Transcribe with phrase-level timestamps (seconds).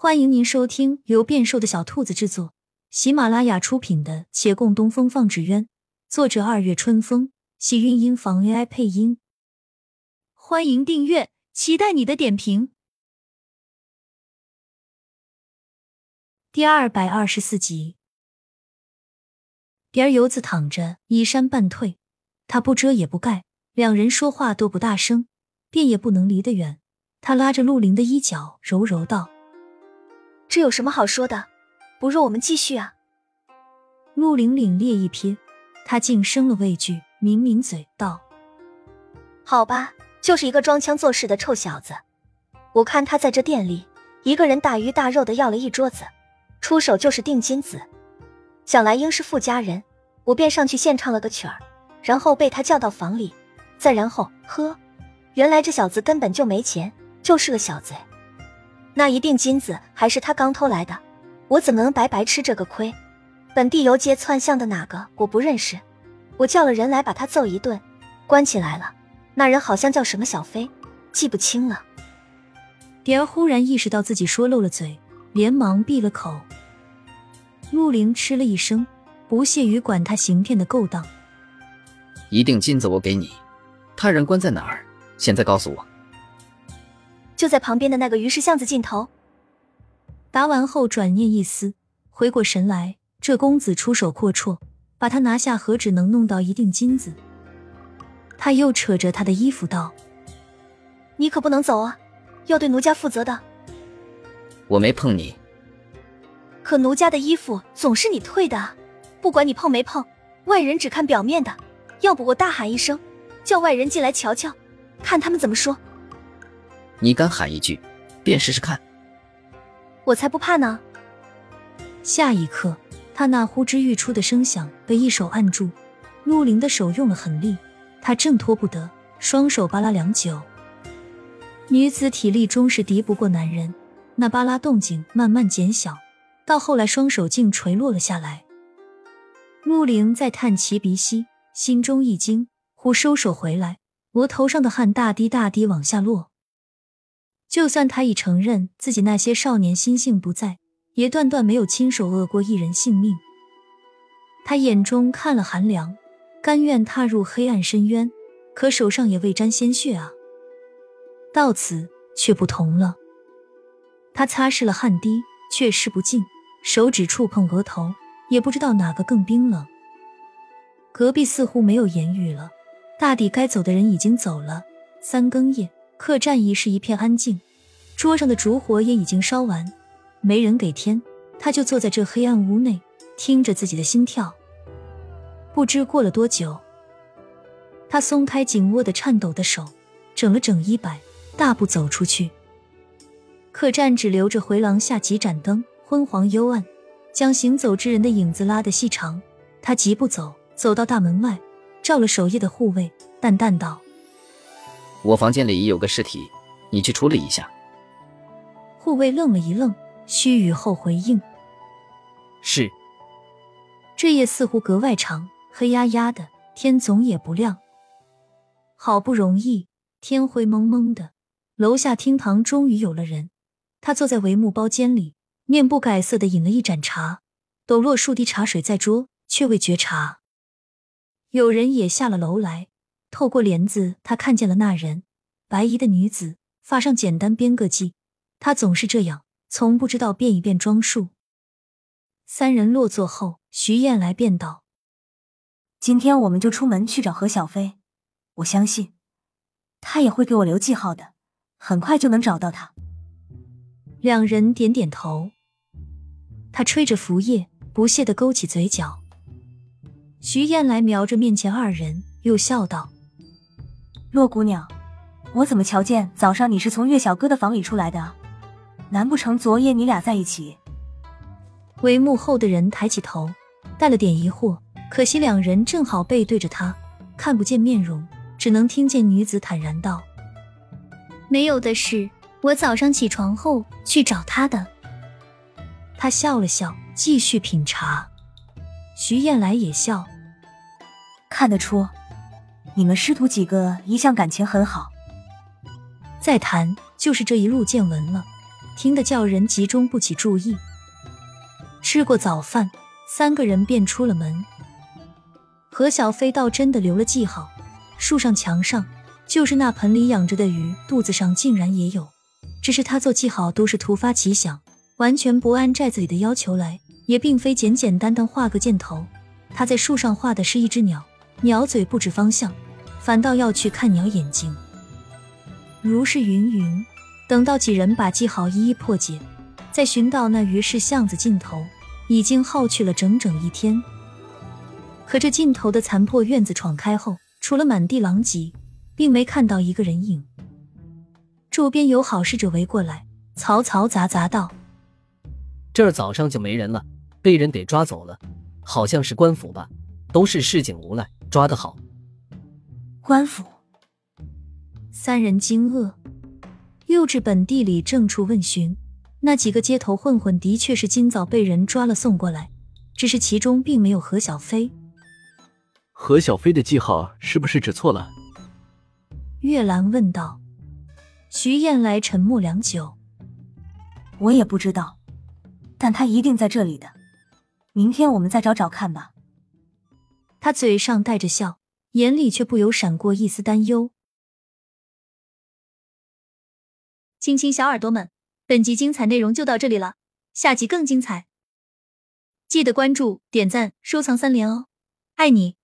[0.00, 2.54] 欢迎您收听由变瘦的小兔子制作、
[2.88, 5.64] 喜马拉雅出品的《且共东风放纸鸢》，
[6.08, 9.18] 作者二月春风，喜韵音房 AI 配音。
[10.34, 12.70] 欢迎订阅，期待你的点评。
[16.52, 17.96] 第二百二十四集，
[19.90, 21.98] 点儿游子躺着，衣衫半退，
[22.46, 25.26] 他不遮也不盖，两人说话都不大声，
[25.70, 26.78] 便也不能离得远。
[27.20, 29.28] 他拉着陆林的衣角，柔柔道。
[30.48, 31.44] 这有什么好说的？
[32.00, 32.94] 不如我们继续啊！
[34.14, 35.36] 陆凌凛冽一瞥，
[35.84, 38.20] 他竟生了畏惧，抿抿嘴道
[39.44, 39.92] ：“好吧，
[40.22, 41.94] 就是一个装腔作势的臭小子。
[42.72, 43.86] 我看他在这店里，
[44.22, 46.04] 一个人大鱼大肉的要了一桌子，
[46.62, 47.80] 出手就是定金子。
[48.64, 49.82] 想来应是富家人，
[50.24, 51.58] 我便上去献唱了个曲儿，
[52.02, 53.34] 然后被他叫到房里，
[53.76, 54.74] 再然后，呵，
[55.34, 56.90] 原来这小子根本就没钱，
[57.22, 57.94] 就是个小贼。”
[58.98, 60.98] 那一锭金子还是他刚偷来的，
[61.46, 62.92] 我怎么能白白吃这个亏？
[63.54, 65.78] 本地游街窜巷的哪个我不认识？
[66.36, 67.80] 我叫了人来把他揍一顿，
[68.26, 68.92] 关起来了。
[69.36, 70.68] 那人好像叫什么小飞，
[71.12, 71.80] 记不清了。
[73.04, 74.98] 蝶儿忽然意识到自己说漏了嘴，
[75.32, 76.34] 连忙闭了口。
[77.70, 78.84] 陆凌吃了一声，
[79.28, 81.06] 不屑于管他行骗的勾当。
[82.30, 83.30] 一锭金子我给你，
[83.96, 84.84] 他人关在哪儿？
[85.16, 85.86] 现在告诉我。
[87.38, 89.08] 就在旁边的那个鱼市巷子尽头。
[90.32, 91.72] 答完后，转念一思，
[92.10, 94.58] 回过神来，这公子出手阔绰，
[94.98, 97.12] 把他拿下，何止能弄到一锭金子？
[98.36, 99.92] 他又扯着他的衣服道
[101.16, 101.96] ：“你可不能走啊，
[102.46, 103.38] 要对奴家负责的。”
[104.66, 105.36] 我没碰你。
[106.64, 108.68] 可奴家的衣服总是你退的，
[109.20, 110.04] 不管你碰没碰，
[110.46, 111.56] 外人只看表面的。
[112.00, 112.98] 要不我大喊一声，
[113.44, 114.52] 叫外人进来瞧瞧，
[115.04, 115.76] 看他们怎么说。
[117.00, 117.78] 你敢喊一句，
[118.22, 118.80] 便试试看。
[120.04, 120.80] 我才不怕呢！
[122.02, 122.76] 下一刻，
[123.14, 125.70] 他那呼之欲出的声响被一手按住，
[126.24, 127.56] 陆林的手用了狠力，
[128.00, 128.88] 他挣脱不得，
[129.18, 130.40] 双手扒拉良久。
[131.68, 133.74] 女子体力终是敌不过男人，
[134.14, 135.98] 那扒拉动静慢慢减小，
[136.46, 138.44] 到后来双手竟垂落了下来。
[139.64, 143.76] 陆林在叹其鼻息，心中一惊，忽收手回来，
[144.12, 146.30] 额头上的汗大滴大滴往下落。
[147.48, 150.58] 就算他已承认自己那些少年心性不在，
[150.94, 153.16] 也断断没有亲手恶过一人性命。
[154.44, 155.96] 他眼中看了寒凉，
[156.42, 158.10] 甘愿踏入黑暗深渊，
[158.54, 160.12] 可手上也未沾鲜血啊。
[161.32, 162.96] 到此却不同了，
[164.12, 165.22] 他擦拭了汗滴，
[165.52, 166.22] 却湿不尽，
[166.62, 167.94] 手指触碰额头，
[168.28, 169.66] 也不知道哪个更冰冷。
[170.92, 172.50] 隔壁似乎没有言语了，
[172.98, 174.64] 大抵该走的人已经走了。
[175.00, 175.70] 三更夜。
[175.98, 177.40] 客栈已是一片安静，
[177.96, 179.70] 桌上的烛火也已经烧完，
[180.20, 181.02] 没人给添，
[181.38, 182.80] 他就坐在这黑暗屋内，
[183.16, 184.32] 听着自己的心跳。
[185.52, 186.56] 不知过了多久，
[187.90, 189.66] 他松开紧握的颤抖的手，
[190.14, 191.00] 整了整衣摆，
[191.36, 192.30] 大步走出去。
[193.50, 196.64] 客栈只留着回廊下几盏灯，昏黄幽暗，
[197.12, 199.20] 将行走之人的影子拉得细长。
[199.60, 201.40] 他疾步走，走到大门外，
[201.82, 203.80] 照了守夜的护卫，淡淡道。
[205.08, 206.30] 我房间里有个尸体，
[206.68, 207.50] 你去处理一下。
[208.78, 209.74] 护卫愣了一愣，
[210.06, 211.18] 须臾后回应
[212.44, 212.70] ：“是。”
[213.96, 217.56] 这夜似乎格外长，黑压压的，天总也不亮。
[218.76, 219.66] 好不容易
[220.02, 221.12] 天灰蒙蒙的，
[221.56, 223.30] 楼下厅堂终于有了人。
[223.80, 225.14] 他坐在帷幕包间里，
[225.46, 227.22] 面不改色的饮了一盏茶，
[227.64, 230.20] 抖落数滴茶水在桌，却未觉察
[231.30, 232.68] 有人也下了楼来。
[233.10, 235.02] 透过帘子，他看见了那人，
[235.48, 237.92] 白衣的女子，发上简单编个髻。
[238.40, 241.08] 她总是这样，从不知道变一变装束。
[242.26, 244.62] 三人落座后，徐燕来便道
[245.80, 247.78] ：“今天我们就出门去找何小飞，
[248.34, 248.92] 我相信
[249.80, 251.14] 他也会给我留记号的，
[251.58, 252.72] 很快就能找到他。”
[254.00, 255.32] 两人点点头。
[256.52, 259.00] 他吹着拂叶，不屑的勾起嘴角。
[260.20, 262.90] 徐燕来瞄着面前二人，又笑道。
[264.18, 264.66] 洛姑娘，
[265.32, 268.14] 我怎么瞧见早上你是从岳小哥的房里出来的？
[268.90, 270.58] 难不成昨夜你俩在一起？
[271.82, 273.30] 帷幕后的人抬起头，
[273.78, 274.58] 带了点疑惑。
[274.90, 276.74] 可惜两人正好背对着他，
[277.16, 278.04] 看不见面容，
[278.36, 280.02] 只能听见女子坦然道
[281.30, 282.10] ：“没有的事，
[282.40, 284.66] 我早上起床后去找他的。”
[285.96, 288.08] 他笑了笑，继续品茶。
[288.96, 290.04] 徐燕来也笑，
[291.30, 291.86] 看得出。
[292.78, 294.86] 你们师徒几个一向感情很好，
[296.20, 298.24] 再谈就是这一路见闻了。
[298.76, 300.56] 听得叫人集中不起注意。
[301.82, 302.70] 吃过早饭，
[303.08, 304.44] 三个人便出了门。
[305.72, 307.50] 何小飞倒真的留了记号，
[307.98, 308.86] 树上、墙上，
[309.26, 312.06] 就是那盆里养着的鱼，肚子上竟然也有。
[312.62, 314.60] 只是他做记号都是突发奇想，
[314.98, 319.04] 完全不按寨子里的要求来，也并非简简单单画个箭头。
[319.52, 321.02] 他在树上画的是一只鸟，
[321.40, 322.54] 鸟嘴不指方向，
[323.08, 324.54] 反倒要去看鸟眼睛。
[325.80, 326.84] 如是云云，
[327.26, 329.18] 等到几人把记号一一破解，
[329.72, 331.64] 再寻到那鱼市巷子尽头，
[332.10, 333.82] 已经耗去了整整一天。
[335.06, 338.52] 可这尽头的残破院子闯开后，除了满地狼藉，
[338.94, 340.22] 并没看到一个人影。
[341.50, 343.06] 周边有好事者围过来，
[343.38, 344.50] 嘈嘈杂杂道
[345.72, 346.84] ：“这儿早上就没人了，
[347.22, 348.18] 被人给抓走了，
[348.60, 349.66] 好像是官府吧？
[350.12, 351.74] 都是市井无赖，抓得好。”
[353.08, 353.42] 官府。
[354.92, 355.94] 三人惊愕，
[356.88, 358.76] 又至本地里正处问询，
[359.20, 362.50] 那几个街头混混的确是今早被人抓了送过来，
[362.94, 364.70] 只是其中并没有何小飞。
[365.90, 368.10] 何小飞的记号是不是指错了？
[369.40, 370.38] 月兰问道。
[371.30, 372.98] 徐燕来沉默良久，
[374.18, 374.98] 我也不知道，
[375.78, 376.88] 但他一定在这里的。
[377.72, 379.12] 明天我们再找找看吧。
[380.40, 381.58] 他嘴上带着笑，
[381.98, 383.90] 眼里却不由闪过一丝担忧。
[387.18, 388.10] 亲亲小耳朵们，
[388.46, 389.96] 本集精彩内容就到这里了，
[390.32, 391.26] 下集更精彩，
[392.46, 394.68] 记得关注、点赞、收藏三连哦，
[395.16, 395.57] 爱你！